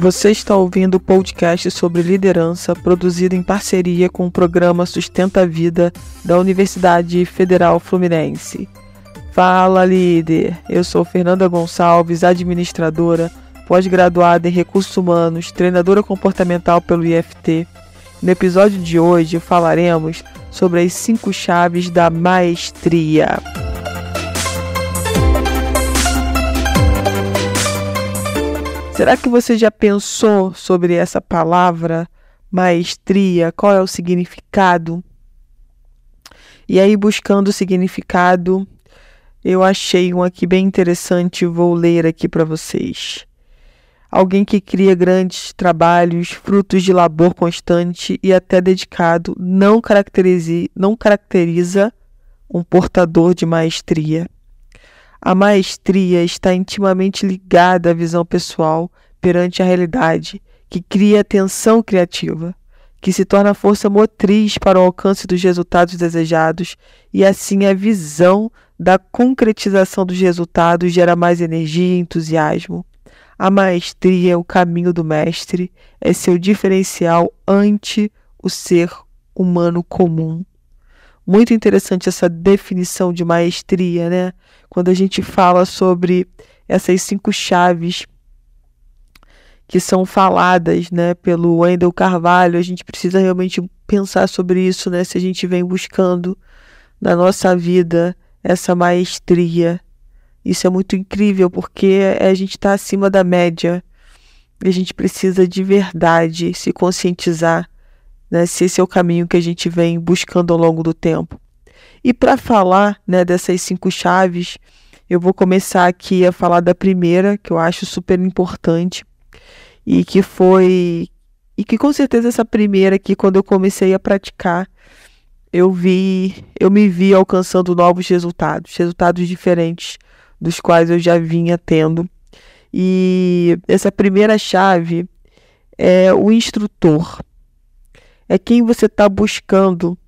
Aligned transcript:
Você 0.00 0.30
está 0.30 0.56
ouvindo 0.56 0.94
o 0.94 1.00
podcast 1.00 1.70
sobre 1.70 2.00
liderança 2.00 2.74
produzido 2.74 3.34
em 3.34 3.42
parceria 3.42 4.08
com 4.08 4.26
o 4.26 4.30
programa 4.30 4.86
Sustenta 4.86 5.42
a 5.42 5.46
Vida 5.46 5.92
da 6.24 6.38
Universidade 6.38 7.26
Federal 7.26 7.78
Fluminense. 7.78 8.66
Fala, 9.30 9.84
líder! 9.84 10.56
Eu 10.70 10.82
sou 10.84 11.04
Fernanda 11.04 11.46
Gonçalves, 11.46 12.24
administradora, 12.24 13.30
pós-graduada 13.68 14.48
em 14.48 14.50
recursos 14.50 14.96
humanos, 14.96 15.52
treinadora 15.52 16.02
comportamental 16.02 16.80
pelo 16.80 17.04
IFT. 17.04 17.68
No 18.22 18.30
episódio 18.30 18.78
de 18.78 18.98
hoje 18.98 19.38
falaremos 19.38 20.24
sobre 20.50 20.80
as 20.80 20.94
cinco 20.94 21.30
chaves 21.30 21.90
da 21.90 22.08
maestria. 22.08 23.38
Será 29.00 29.16
que 29.16 29.30
você 29.30 29.56
já 29.56 29.70
pensou 29.70 30.52
sobre 30.52 30.92
essa 30.92 31.22
palavra 31.22 32.06
maestria? 32.50 33.50
Qual 33.50 33.72
é 33.72 33.80
o 33.80 33.86
significado? 33.86 35.02
E 36.68 36.78
aí, 36.78 36.94
buscando 36.98 37.48
o 37.48 37.52
significado, 37.52 38.68
eu 39.42 39.62
achei 39.62 40.12
um 40.12 40.22
aqui 40.22 40.46
bem 40.46 40.66
interessante, 40.66 41.46
vou 41.46 41.72
ler 41.72 42.04
aqui 42.04 42.28
para 42.28 42.44
vocês. 42.44 43.24
Alguém 44.10 44.44
que 44.44 44.60
cria 44.60 44.94
grandes 44.94 45.54
trabalhos, 45.54 46.32
frutos 46.32 46.82
de 46.82 46.92
labor 46.92 47.32
constante 47.32 48.20
e 48.22 48.34
até 48.34 48.60
dedicado, 48.60 49.34
não 49.40 49.80
não 50.76 50.94
caracteriza 50.94 51.90
um 52.52 52.62
portador 52.62 53.34
de 53.34 53.46
maestria. 53.46 54.28
A 55.22 55.34
maestria 55.34 56.24
está 56.24 56.54
intimamente 56.54 57.26
ligada 57.26 57.90
à 57.90 57.94
visão 57.94 58.24
pessoal 58.24 58.90
perante 59.20 59.62
a 59.62 59.66
realidade, 59.66 60.40
que 60.68 60.80
cria 60.80 61.22
tensão 61.22 61.82
criativa, 61.82 62.54
que 63.02 63.12
se 63.12 63.26
torna 63.26 63.52
força 63.52 63.90
motriz 63.90 64.56
para 64.56 64.78
o 64.78 64.82
alcance 64.82 65.26
dos 65.26 65.42
resultados 65.42 65.96
desejados, 65.96 66.76
e 67.12 67.22
assim 67.22 67.66
a 67.66 67.74
visão 67.74 68.50
da 68.78 68.98
concretização 68.98 70.06
dos 70.06 70.18
resultados 70.18 70.90
gera 70.90 71.14
mais 71.14 71.42
energia 71.42 71.96
e 71.96 71.98
entusiasmo. 71.98 72.84
A 73.38 73.50
maestria 73.50 74.32
é 74.32 74.36
o 74.36 74.44
caminho 74.44 74.92
do 74.92 75.04
mestre, 75.04 75.70
é 76.00 76.14
seu 76.14 76.38
diferencial 76.38 77.30
ante 77.46 78.10
o 78.42 78.48
ser 78.48 78.90
humano 79.34 79.84
comum. 79.84 80.42
Muito 81.30 81.54
interessante 81.54 82.08
essa 82.08 82.28
definição 82.28 83.12
de 83.12 83.24
maestria, 83.24 84.10
né? 84.10 84.32
Quando 84.68 84.88
a 84.88 84.94
gente 84.94 85.22
fala 85.22 85.64
sobre 85.64 86.26
essas 86.66 87.02
cinco 87.02 87.32
chaves 87.32 88.04
que 89.68 89.78
são 89.78 90.04
faladas, 90.04 90.90
né, 90.90 91.14
pelo 91.14 91.58
Wendell 91.58 91.92
Carvalho, 91.92 92.58
a 92.58 92.62
gente 92.62 92.82
precisa 92.84 93.20
realmente 93.20 93.62
pensar 93.86 94.28
sobre 94.28 94.66
isso, 94.66 94.90
né? 94.90 95.04
Se 95.04 95.18
a 95.18 95.20
gente 95.20 95.46
vem 95.46 95.64
buscando 95.64 96.36
na 97.00 97.14
nossa 97.14 97.56
vida 97.56 98.16
essa 98.42 98.74
maestria. 98.74 99.80
Isso 100.44 100.66
é 100.66 100.70
muito 100.70 100.96
incrível 100.96 101.48
porque 101.48 102.00
a 102.20 102.34
gente 102.34 102.56
está 102.56 102.72
acima 102.72 103.08
da 103.08 103.22
média. 103.22 103.84
E 104.64 104.68
a 104.68 104.72
gente 104.72 104.92
precisa 104.92 105.46
de 105.46 105.62
verdade 105.62 106.52
se 106.54 106.72
conscientizar 106.72 107.70
né, 108.30 108.46
se 108.46 108.64
esse 108.64 108.80
é 108.80 108.84
o 108.84 108.86
caminho 108.86 109.26
que 109.26 109.36
a 109.36 109.40
gente 109.40 109.68
vem 109.68 109.98
buscando 109.98 110.52
ao 110.52 110.58
longo 110.58 110.82
do 110.82 110.94
tempo. 110.94 111.40
E 112.02 112.14
para 112.14 112.36
falar 112.36 113.00
né, 113.06 113.24
dessas 113.24 113.60
cinco 113.60 113.90
chaves, 113.90 114.56
eu 115.08 115.18
vou 115.18 115.34
começar 115.34 115.86
aqui 115.86 116.24
a 116.24 116.32
falar 116.32 116.60
da 116.60 116.74
primeira, 116.74 117.36
que 117.36 117.50
eu 117.50 117.58
acho 117.58 117.84
super 117.84 118.18
importante, 118.20 119.04
e 119.84 120.04
que 120.04 120.22
foi. 120.22 121.08
E 121.56 121.64
que 121.64 121.76
com 121.76 121.92
certeza 121.92 122.28
essa 122.28 122.44
primeira 122.44 122.96
aqui, 122.96 123.14
quando 123.14 123.36
eu 123.36 123.44
comecei 123.44 123.92
a 123.92 123.98
praticar, 123.98 124.66
eu 125.52 125.70
vi, 125.72 126.44
eu 126.58 126.70
me 126.70 126.88
vi 126.88 127.12
alcançando 127.12 127.74
novos 127.74 128.08
resultados, 128.08 128.74
resultados 128.76 129.26
diferentes 129.28 129.98
dos 130.40 130.60
quais 130.60 130.88
eu 130.88 130.98
já 130.98 131.18
vinha 131.18 131.58
tendo. 131.58 132.08
E 132.72 133.58
essa 133.66 133.90
primeira 133.90 134.38
chave 134.38 135.06
é 135.76 136.14
o 136.14 136.30
instrutor 136.30 137.20
é 138.30 138.38
quem 138.38 138.62
você 138.62 138.86
está 138.86 139.08
buscando 139.08 139.98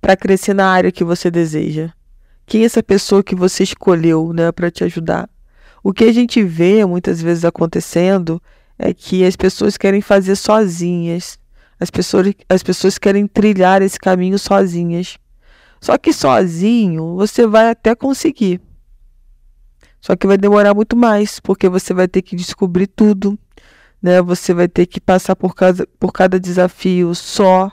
para 0.00 0.16
crescer 0.16 0.54
na 0.54 0.66
área 0.66 0.90
que 0.90 1.04
você 1.04 1.30
deseja. 1.30 1.90
Quem 2.46 2.62
é 2.62 2.64
essa 2.64 2.82
pessoa 2.82 3.22
que 3.22 3.34
você 3.34 3.62
escolheu 3.62 4.32
né, 4.32 4.50
para 4.50 4.70
te 4.70 4.82
ajudar? 4.82 5.28
O 5.84 5.92
que 5.92 6.04
a 6.04 6.12
gente 6.12 6.42
vê 6.42 6.86
muitas 6.86 7.20
vezes 7.20 7.44
acontecendo 7.44 8.42
é 8.78 8.94
que 8.94 9.26
as 9.26 9.36
pessoas 9.36 9.76
querem 9.76 10.00
fazer 10.00 10.36
sozinhas. 10.36 11.38
As 11.78 11.90
pessoas, 11.90 12.32
as 12.48 12.62
pessoas 12.62 12.96
querem 12.96 13.26
trilhar 13.26 13.82
esse 13.82 13.98
caminho 13.98 14.38
sozinhas. 14.38 15.18
Só 15.82 15.98
que 15.98 16.14
sozinho 16.14 17.16
você 17.16 17.46
vai 17.46 17.68
até 17.68 17.94
conseguir. 17.94 18.58
Só 20.00 20.16
que 20.16 20.26
vai 20.26 20.38
demorar 20.38 20.72
muito 20.72 20.96
mais, 20.96 21.40
porque 21.40 21.68
você 21.68 21.92
vai 21.92 22.08
ter 22.08 22.22
que 22.22 22.34
descobrir 22.34 22.86
tudo, 22.86 23.38
né? 24.02 24.20
Você 24.20 24.52
vai 24.52 24.66
ter 24.68 24.86
que 24.86 25.00
passar 25.00 25.36
por 25.36 25.54
cada, 25.54 25.86
por 25.98 26.12
cada 26.12 26.40
desafio 26.40 27.14
só. 27.14 27.70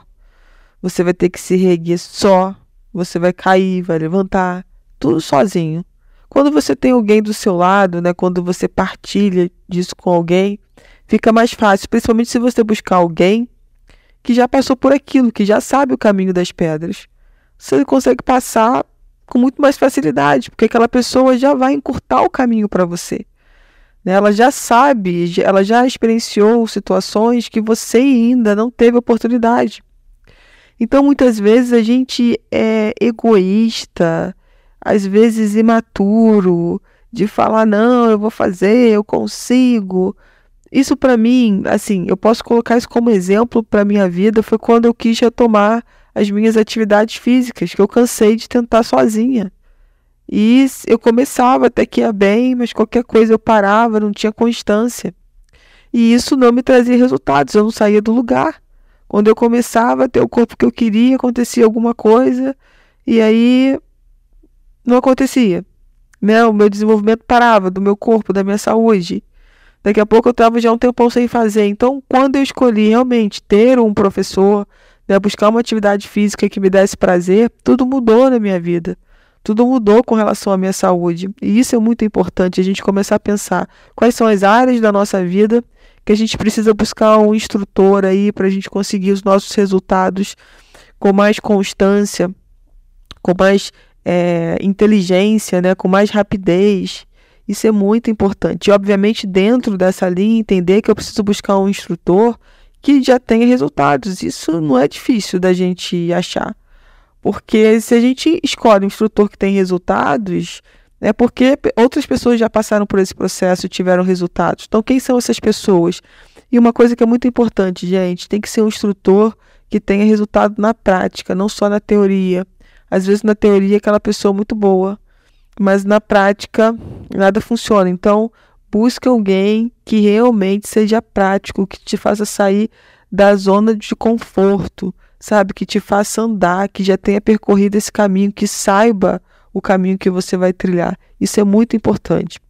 Você 0.80 1.02
vai 1.02 1.12
ter 1.12 1.28
que 1.28 1.40
se 1.40 1.56
reerguer 1.56 1.98
só. 1.98 2.54
Você 2.92 3.18
vai 3.18 3.32
cair, 3.32 3.82
vai 3.82 3.98
levantar, 3.98 4.64
tudo 4.98 5.20
sozinho. 5.20 5.84
Quando 6.28 6.50
você 6.52 6.76
tem 6.76 6.92
alguém 6.92 7.20
do 7.20 7.34
seu 7.34 7.56
lado, 7.56 8.00
né? 8.00 8.14
Quando 8.14 8.42
você 8.42 8.68
partilha 8.68 9.50
disso 9.68 9.96
com 9.96 10.10
alguém, 10.10 10.58
fica 11.06 11.32
mais 11.32 11.52
fácil, 11.52 11.88
principalmente 11.88 12.30
se 12.30 12.38
você 12.38 12.62
buscar 12.62 12.96
alguém 12.96 13.48
que 14.22 14.32
já 14.34 14.46
passou 14.46 14.76
por 14.76 14.92
aquilo, 14.92 15.32
que 15.32 15.44
já 15.44 15.60
sabe 15.60 15.92
o 15.92 15.98
caminho 15.98 16.32
das 16.32 16.52
pedras. 16.52 17.08
Você 17.58 17.84
consegue 17.84 18.22
passar 18.22 18.84
com 19.26 19.38
muito 19.38 19.60
mais 19.60 19.76
facilidade, 19.76 20.50
porque 20.50 20.64
aquela 20.66 20.88
pessoa 20.88 21.36
já 21.36 21.54
vai 21.54 21.72
encurtar 21.72 22.22
o 22.22 22.30
caminho 22.30 22.68
para 22.68 22.84
você. 22.84 23.24
Né? 24.04 24.12
Ela 24.12 24.32
já 24.32 24.50
sabe, 24.50 25.32
ela 25.42 25.62
já 25.62 25.86
experienciou 25.86 26.66
situações 26.66 27.48
que 27.48 27.60
você 27.60 27.98
ainda 27.98 28.56
não 28.56 28.70
teve 28.70 28.96
oportunidade. 28.96 29.82
Então, 30.78 31.02
muitas 31.02 31.38
vezes 31.38 31.72
a 31.72 31.82
gente 31.82 32.40
é 32.50 32.94
egoísta, 32.98 34.34
às 34.80 35.04
vezes 35.04 35.54
imaturo, 35.54 36.80
de 37.12 37.26
falar: 37.26 37.66
não, 37.66 38.10
eu 38.10 38.18
vou 38.18 38.30
fazer, 38.30 38.88
eu 38.88 39.04
consigo. 39.04 40.16
Isso 40.72 40.96
para 40.96 41.16
mim, 41.16 41.62
assim, 41.66 42.06
eu 42.08 42.16
posso 42.16 42.44
colocar 42.44 42.78
isso 42.78 42.88
como 42.88 43.10
exemplo 43.10 43.62
para 43.62 43.84
minha 43.84 44.08
vida. 44.08 44.42
Foi 44.42 44.56
quando 44.56 44.86
eu 44.86 44.94
quis 44.94 45.18
retomar 45.18 45.84
as 46.14 46.30
minhas 46.30 46.56
atividades 46.56 47.16
físicas, 47.16 47.74
que 47.74 47.80
eu 47.80 47.88
cansei 47.88 48.36
de 48.36 48.48
tentar 48.48 48.82
sozinha. 48.82 49.52
E 50.32 50.64
eu 50.86 50.96
começava 50.96 51.66
até 51.66 51.84
que 51.84 52.00
ia 52.00 52.12
bem, 52.12 52.54
mas 52.54 52.72
qualquer 52.72 53.02
coisa 53.02 53.32
eu 53.32 53.38
parava, 53.38 53.98
não 53.98 54.12
tinha 54.12 54.30
constância. 54.30 55.12
E 55.92 56.14
isso 56.14 56.36
não 56.36 56.52
me 56.52 56.62
trazia 56.62 56.96
resultados, 56.96 57.54
eu 57.54 57.64
não 57.64 57.72
saía 57.72 58.00
do 58.00 58.12
lugar. 58.12 58.62
Quando 59.08 59.26
eu 59.26 59.34
começava 59.34 60.04
a 60.04 60.08
ter 60.08 60.20
o 60.20 60.28
corpo 60.28 60.56
que 60.56 60.64
eu 60.64 60.70
queria, 60.70 61.16
acontecia 61.16 61.64
alguma 61.64 61.92
coisa, 61.92 62.56
e 63.04 63.20
aí 63.20 63.76
não 64.86 64.96
acontecia. 64.98 65.64
Né? 66.22 66.44
O 66.44 66.52
meu 66.52 66.68
desenvolvimento 66.68 67.24
parava 67.26 67.68
do 67.68 67.80
meu 67.80 67.96
corpo, 67.96 68.32
da 68.32 68.44
minha 68.44 68.58
saúde. 68.58 69.24
Daqui 69.82 69.98
a 69.98 70.06
pouco 70.06 70.28
eu 70.28 70.32
estava 70.32 70.60
já 70.60 70.70
um 70.70 70.78
tempão 70.78 71.10
sem 71.10 71.26
fazer. 71.26 71.64
Então, 71.64 72.00
quando 72.08 72.36
eu 72.36 72.42
escolhi 72.42 72.90
realmente 72.90 73.42
ter 73.42 73.80
um 73.80 73.92
professor, 73.92 74.64
né, 75.08 75.18
buscar 75.18 75.48
uma 75.48 75.58
atividade 75.58 76.06
física 76.06 76.48
que 76.48 76.60
me 76.60 76.70
desse 76.70 76.96
prazer, 76.96 77.50
tudo 77.64 77.84
mudou 77.84 78.30
na 78.30 78.38
minha 78.38 78.60
vida. 78.60 78.96
Tudo 79.42 79.66
mudou 79.66 80.04
com 80.04 80.14
relação 80.14 80.52
à 80.52 80.56
minha 80.56 80.72
saúde. 80.72 81.28
E 81.40 81.58
isso 81.58 81.74
é 81.74 81.78
muito 81.78 82.04
importante, 82.04 82.60
a 82.60 82.64
gente 82.64 82.82
começar 82.82 83.16
a 83.16 83.20
pensar 83.20 83.68
quais 83.96 84.14
são 84.14 84.26
as 84.26 84.42
áreas 84.42 84.80
da 84.80 84.92
nossa 84.92 85.24
vida 85.24 85.64
que 86.04 86.12
a 86.12 86.16
gente 86.16 86.36
precisa 86.36 86.74
buscar 86.74 87.18
um 87.18 87.34
instrutor 87.34 88.04
aí 88.04 88.32
para 88.32 88.46
a 88.46 88.50
gente 88.50 88.68
conseguir 88.68 89.12
os 89.12 89.22
nossos 89.22 89.54
resultados 89.54 90.36
com 90.98 91.12
mais 91.12 91.38
constância, 91.38 92.30
com 93.22 93.32
mais 93.38 93.72
é, 94.04 94.58
inteligência, 94.60 95.60
né, 95.60 95.74
com 95.74 95.88
mais 95.88 96.10
rapidez. 96.10 97.06
Isso 97.46 97.66
é 97.66 97.72
muito 97.72 98.10
importante. 98.10 98.68
E, 98.68 98.70
obviamente, 98.70 99.26
dentro 99.26 99.76
dessa 99.76 100.08
linha, 100.08 100.40
entender 100.40 100.82
que 100.82 100.90
eu 100.90 100.94
preciso 100.94 101.22
buscar 101.22 101.58
um 101.58 101.68
instrutor 101.68 102.38
que 102.80 103.02
já 103.02 103.18
tenha 103.18 103.46
resultados. 103.46 104.22
Isso 104.22 104.60
não 104.60 104.78
é 104.78 104.86
difícil 104.86 105.40
da 105.40 105.52
gente 105.52 106.12
achar. 106.12 106.56
Porque 107.20 107.80
se 107.80 107.94
a 107.94 108.00
gente 108.00 108.40
escolhe 108.42 108.84
um 108.84 108.86
instrutor 108.86 109.28
que 109.28 109.36
tem 109.36 109.54
resultados, 109.54 110.62
é 111.00 111.12
porque 111.12 111.58
outras 111.76 112.06
pessoas 112.06 112.38
já 112.38 112.48
passaram 112.48 112.86
por 112.86 112.98
esse 112.98 113.14
processo 113.14 113.66
e 113.66 113.68
tiveram 113.68 114.02
resultados. 114.02 114.64
Então, 114.68 114.82
quem 114.82 114.98
são 114.98 115.18
essas 115.18 115.38
pessoas? 115.38 116.00
E 116.50 116.58
uma 116.58 116.72
coisa 116.72 116.96
que 116.96 117.02
é 117.02 117.06
muito 117.06 117.28
importante, 117.28 117.86
gente, 117.86 118.28
tem 118.28 118.40
que 118.40 118.48
ser 118.48 118.62
um 118.62 118.68
instrutor 118.68 119.36
que 119.68 119.78
tenha 119.78 120.04
resultado 120.04 120.54
na 120.58 120.74
prática, 120.74 121.34
não 121.34 121.48
só 121.48 121.68
na 121.68 121.78
teoria. 121.78 122.46
Às 122.90 123.06
vezes 123.06 123.22
na 123.22 123.34
teoria 123.34 123.76
aquela 123.76 124.00
pessoa 124.00 124.32
é 124.32 124.36
muito 124.36 124.54
boa, 124.54 124.98
mas 125.58 125.84
na 125.84 126.00
prática 126.00 126.74
nada 127.14 127.40
funciona. 127.40 127.88
Então, 127.88 128.32
Busque 128.70 129.08
alguém 129.08 129.72
que 129.84 129.98
realmente 129.98 130.68
seja 130.68 131.02
prático, 131.02 131.66
que 131.66 131.80
te 131.80 131.96
faça 131.96 132.24
sair 132.24 132.70
da 133.10 133.34
zona 133.34 133.74
de 133.74 133.96
conforto, 133.96 134.94
sabe? 135.20 135.54
Que 135.54 135.66
te 135.66 135.78
faça 135.78 136.22
andar, 136.22 136.68
que 136.68 136.82
já 136.82 136.96
tenha 136.96 137.20
percorrido 137.20 137.76
esse 137.76 137.92
caminho, 137.92 138.32
que 138.32 138.48
saiba 138.48 139.22
o 139.52 139.60
caminho 139.60 139.98
que 139.98 140.10
você 140.10 140.36
vai 140.36 140.52
trilhar. 140.52 140.98
Isso 141.20 141.38
é 141.38 141.44
muito 141.44 141.76
importante. 141.76 142.40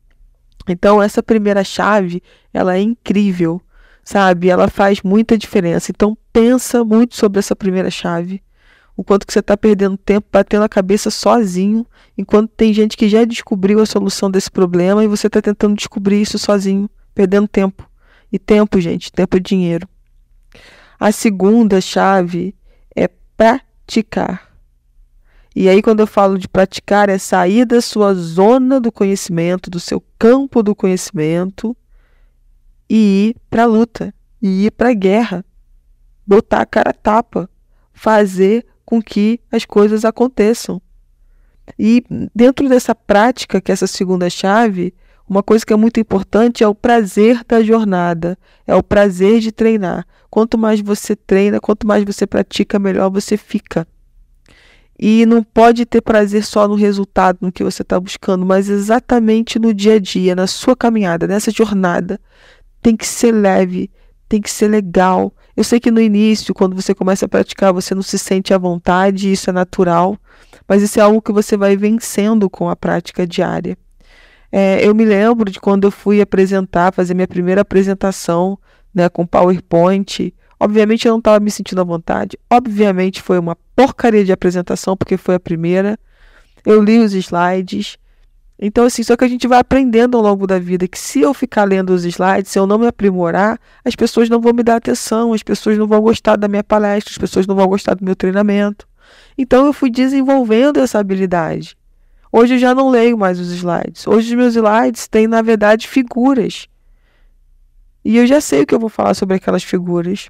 Então, 0.68 1.02
essa 1.02 1.22
primeira 1.22 1.64
chave, 1.64 2.22
ela 2.54 2.76
é 2.76 2.80
incrível, 2.80 3.60
sabe? 4.04 4.48
Ela 4.48 4.68
faz 4.68 5.02
muita 5.02 5.36
diferença. 5.36 5.90
Então, 5.90 6.16
pensa 6.32 6.84
muito 6.84 7.16
sobre 7.16 7.40
essa 7.40 7.56
primeira 7.56 7.90
chave 7.90 8.40
o 9.00 9.04
quanto 9.04 9.26
que 9.26 9.32
você 9.32 9.38
está 9.38 9.56
perdendo 9.56 9.96
tempo 9.96 10.28
batendo 10.30 10.62
a 10.62 10.68
cabeça 10.68 11.10
sozinho, 11.10 11.86
enquanto 12.18 12.50
tem 12.50 12.70
gente 12.74 12.98
que 12.98 13.08
já 13.08 13.24
descobriu 13.24 13.80
a 13.80 13.86
solução 13.86 14.30
desse 14.30 14.50
problema 14.50 15.02
e 15.02 15.06
você 15.06 15.26
está 15.26 15.40
tentando 15.40 15.74
descobrir 15.74 16.20
isso 16.20 16.38
sozinho, 16.38 16.88
perdendo 17.14 17.48
tempo. 17.48 17.88
E 18.30 18.38
tempo, 18.38 18.78
gente, 18.78 19.10
tempo 19.10 19.38
é 19.38 19.40
dinheiro. 19.40 19.88
A 20.98 21.10
segunda 21.12 21.80
chave 21.80 22.54
praticar. 23.40 24.50
E 25.56 25.66
aí, 25.66 25.80
quando 25.80 26.00
eu 26.00 26.06
falo 26.06 26.38
de 26.38 26.46
praticar, 26.46 27.08
é 27.08 27.16
sair 27.16 27.64
da 27.64 27.80
sua 27.80 28.12
zona 28.12 28.78
do 28.78 28.92
conhecimento, 28.92 29.70
do 29.70 29.80
seu 29.80 30.04
campo 30.18 30.62
do 30.62 30.74
conhecimento 30.74 31.74
e 32.88 33.30
ir 33.30 33.36
para 33.48 33.62
a 33.62 33.66
luta, 33.66 34.14
e 34.42 34.66
ir 34.66 34.70
para 34.72 34.90
a 34.90 34.94
guerra, 34.94 35.42
botar 36.26 36.60
a 36.60 36.66
cara 36.66 36.90
a 36.90 36.92
tapa, 36.92 37.48
fazer 37.94 38.66
com 38.84 39.00
que 39.00 39.40
as 39.50 39.64
coisas 39.64 40.04
aconteçam. 40.04 40.80
E 41.78 42.04
dentro 42.34 42.68
dessa 42.68 42.94
prática, 42.94 43.58
que 43.58 43.72
é 43.72 43.74
essa 43.74 43.86
segunda 43.86 44.28
chave, 44.28 44.92
uma 45.30 45.44
coisa 45.44 45.64
que 45.64 45.72
é 45.72 45.76
muito 45.76 46.00
importante 46.00 46.64
é 46.64 46.66
o 46.66 46.74
prazer 46.74 47.44
da 47.46 47.62
jornada, 47.62 48.36
é 48.66 48.74
o 48.74 48.82
prazer 48.82 49.38
de 49.38 49.52
treinar. 49.52 50.04
Quanto 50.28 50.58
mais 50.58 50.80
você 50.80 51.14
treina, 51.14 51.60
quanto 51.60 51.86
mais 51.86 52.02
você 52.02 52.26
pratica, 52.26 52.80
melhor 52.80 53.08
você 53.10 53.36
fica. 53.36 53.86
E 54.98 55.24
não 55.26 55.40
pode 55.40 55.86
ter 55.86 56.00
prazer 56.00 56.44
só 56.44 56.66
no 56.66 56.74
resultado, 56.74 57.38
no 57.40 57.52
que 57.52 57.62
você 57.62 57.82
está 57.82 58.00
buscando, 58.00 58.44
mas 58.44 58.68
exatamente 58.68 59.56
no 59.56 59.72
dia 59.72 59.94
a 59.94 59.98
dia, 60.00 60.34
na 60.34 60.48
sua 60.48 60.74
caminhada, 60.74 61.28
nessa 61.28 61.52
jornada. 61.52 62.20
Tem 62.82 62.96
que 62.96 63.06
ser 63.06 63.30
leve, 63.30 63.88
tem 64.28 64.42
que 64.42 64.50
ser 64.50 64.66
legal, 64.66 65.32
eu 65.56 65.62
sei 65.62 65.78
que 65.78 65.92
no 65.92 66.00
início, 66.00 66.52
quando 66.52 66.74
você 66.74 66.92
começa 66.92 67.26
a 67.26 67.28
praticar, 67.28 67.72
você 67.72 67.94
não 67.94 68.02
se 68.02 68.18
sente 68.18 68.52
à 68.52 68.58
vontade, 68.58 69.30
isso 69.30 69.48
é 69.50 69.52
natural, 69.52 70.18
mas 70.66 70.82
isso 70.82 70.98
é 70.98 71.02
algo 71.02 71.22
que 71.22 71.30
você 71.30 71.56
vai 71.56 71.76
vencendo 71.76 72.50
com 72.50 72.68
a 72.68 72.74
prática 72.74 73.24
diária. 73.24 73.76
É, 74.52 74.86
eu 74.86 74.94
me 74.94 75.04
lembro 75.04 75.50
de 75.50 75.60
quando 75.60 75.84
eu 75.84 75.90
fui 75.90 76.20
apresentar, 76.20 76.92
fazer 76.92 77.14
minha 77.14 77.28
primeira 77.28 77.60
apresentação 77.60 78.58
né, 78.94 79.08
com 79.08 79.26
PowerPoint. 79.26 80.34
Obviamente 80.58 81.06
eu 81.06 81.12
não 81.12 81.18
estava 81.18 81.40
me 81.40 81.50
sentindo 81.50 81.80
à 81.80 81.84
vontade. 81.84 82.38
Obviamente 82.50 83.22
foi 83.22 83.38
uma 83.38 83.56
porcaria 83.76 84.24
de 84.24 84.32
apresentação, 84.32 84.96
porque 84.96 85.16
foi 85.16 85.36
a 85.36 85.40
primeira. 85.40 85.98
Eu 86.66 86.82
li 86.82 86.98
os 86.98 87.14
slides, 87.14 87.96
então, 88.62 88.84
assim, 88.84 89.02
só 89.02 89.16
que 89.16 89.24
a 89.24 89.28
gente 89.28 89.48
vai 89.48 89.58
aprendendo 89.58 90.18
ao 90.18 90.22
longo 90.22 90.46
da 90.46 90.58
vida 90.58 90.86
que 90.86 90.98
se 90.98 91.22
eu 91.22 91.32
ficar 91.32 91.64
lendo 91.64 91.90
os 91.90 92.04
slides, 92.04 92.52
se 92.52 92.58
eu 92.58 92.66
não 92.66 92.78
me 92.78 92.86
aprimorar, 92.86 93.58
as 93.82 93.96
pessoas 93.96 94.28
não 94.28 94.38
vão 94.38 94.52
me 94.52 94.62
dar 94.62 94.76
atenção, 94.76 95.32
as 95.32 95.42
pessoas 95.42 95.78
não 95.78 95.86
vão 95.86 96.02
gostar 96.02 96.36
da 96.36 96.46
minha 96.46 96.62
palestra, 96.62 97.10
as 97.10 97.16
pessoas 97.16 97.46
não 97.46 97.56
vão 97.56 97.66
gostar 97.66 97.94
do 97.94 98.04
meu 98.04 98.14
treinamento. 98.14 98.86
Então, 99.38 99.64
eu 99.64 99.72
fui 99.72 99.90
desenvolvendo 99.90 100.78
essa 100.78 100.98
habilidade. 100.98 101.74
Hoje 102.32 102.54
eu 102.54 102.58
já 102.58 102.74
não 102.74 102.90
leio 102.90 103.18
mais 103.18 103.40
os 103.40 103.50
slides. 103.50 104.06
Hoje 104.06 104.28
os 104.28 104.34
meus 104.34 104.54
slides 104.54 105.08
têm, 105.08 105.26
na 105.26 105.42
verdade, 105.42 105.88
figuras. 105.88 106.68
E 108.04 108.16
eu 108.16 108.26
já 108.26 108.40
sei 108.40 108.62
o 108.62 108.66
que 108.66 108.74
eu 108.74 108.78
vou 108.78 108.88
falar 108.88 109.14
sobre 109.14 109.36
aquelas 109.36 109.64
figuras. 109.64 110.28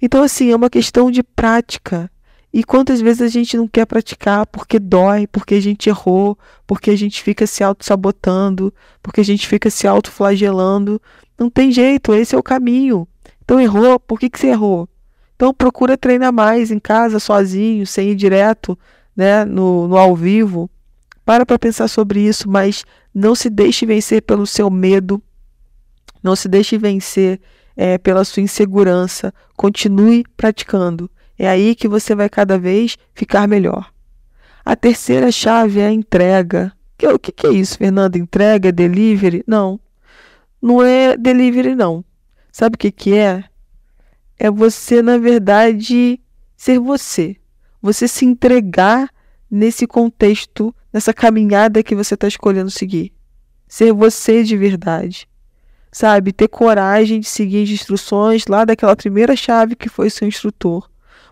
Então, 0.00 0.22
assim, 0.22 0.50
é 0.50 0.56
uma 0.56 0.70
questão 0.70 1.10
de 1.10 1.22
prática. 1.22 2.10
E 2.52 2.62
quantas 2.62 3.00
vezes 3.00 3.22
a 3.22 3.28
gente 3.28 3.56
não 3.56 3.66
quer 3.66 3.86
praticar 3.86 4.46
porque 4.46 4.78
dói, 4.78 5.26
porque 5.26 5.54
a 5.54 5.60
gente 5.60 5.88
errou, 5.88 6.38
porque 6.66 6.90
a 6.90 6.96
gente 6.96 7.22
fica 7.22 7.46
se 7.46 7.64
auto-sabotando, 7.64 8.72
porque 9.02 9.20
a 9.22 9.24
gente 9.24 9.46
fica 9.46 9.70
se 9.70 9.86
auto-flagelando. 9.86 11.00
Não 11.38 11.48
tem 11.48 11.72
jeito, 11.72 12.12
esse 12.12 12.34
é 12.34 12.38
o 12.38 12.42
caminho. 12.42 13.08
Então 13.42 13.58
errou, 13.60 13.98
por 13.98 14.20
que, 14.20 14.28
que 14.28 14.38
você 14.38 14.48
errou? 14.48 14.88
Então 15.34 15.52
procura 15.52 15.96
treinar 15.96 16.32
mais 16.32 16.70
em 16.70 16.78
casa, 16.78 17.18
sozinho, 17.18 17.86
sem 17.86 18.10
ir 18.10 18.14
direto 18.14 18.78
né, 19.16 19.44
no, 19.44 19.88
no 19.88 19.96
ao 19.96 20.14
vivo. 20.14 20.70
Para 21.24 21.46
para 21.46 21.58
pensar 21.58 21.88
sobre 21.88 22.20
isso, 22.20 22.48
mas 22.48 22.84
não 23.14 23.34
se 23.34 23.48
deixe 23.48 23.86
vencer 23.86 24.22
pelo 24.22 24.46
seu 24.46 24.68
medo, 24.70 25.22
não 26.22 26.34
se 26.34 26.48
deixe 26.48 26.76
vencer 26.78 27.40
é, 27.76 27.98
pela 27.98 28.24
sua 28.24 28.42
insegurança. 28.42 29.32
Continue 29.56 30.24
praticando. 30.36 31.10
É 31.38 31.48
aí 31.48 31.74
que 31.74 31.88
você 31.88 32.14
vai 32.14 32.28
cada 32.28 32.58
vez 32.58 32.96
ficar 33.14 33.48
melhor. 33.48 33.90
A 34.64 34.76
terceira 34.76 35.32
chave 35.32 35.80
é 35.80 35.86
a 35.86 35.92
entrega. 35.92 36.72
O 37.02 37.18
que, 37.18 37.46
é 37.46 37.50
isso, 37.50 37.78
Fernanda? 37.78 38.16
Entrega, 38.16 38.70
delivery? 38.70 39.42
Não. 39.46 39.80
Não 40.60 40.82
é 40.82 41.16
delivery, 41.16 41.74
não. 41.74 42.04
Sabe 42.52 42.76
o 42.76 42.78
que 42.78 43.14
é? 43.14 43.44
É 44.38 44.50
você, 44.50 45.02
na 45.02 45.18
verdade, 45.18 46.20
ser 46.56 46.78
você. 46.78 47.36
Você 47.80 48.06
se 48.06 48.24
entregar 48.24 49.10
nesse 49.52 49.86
contexto, 49.86 50.74
nessa 50.90 51.12
caminhada 51.12 51.82
que 51.82 51.94
você 51.94 52.14
está 52.14 52.26
escolhendo 52.26 52.70
seguir. 52.70 53.12
Ser 53.68 53.92
você 53.92 54.42
de 54.42 54.56
verdade. 54.56 55.28
Sabe? 55.92 56.32
Ter 56.32 56.48
coragem 56.48 57.20
de 57.20 57.28
seguir 57.28 57.64
as 57.64 57.68
instruções 57.68 58.46
lá 58.46 58.64
daquela 58.64 58.96
primeira 58.96 59.36
chave 59.36 59.76
que 59.76 59.90
foi 59.90 60.08
seu 60.08 60.26
instrutor. 60.26 60.88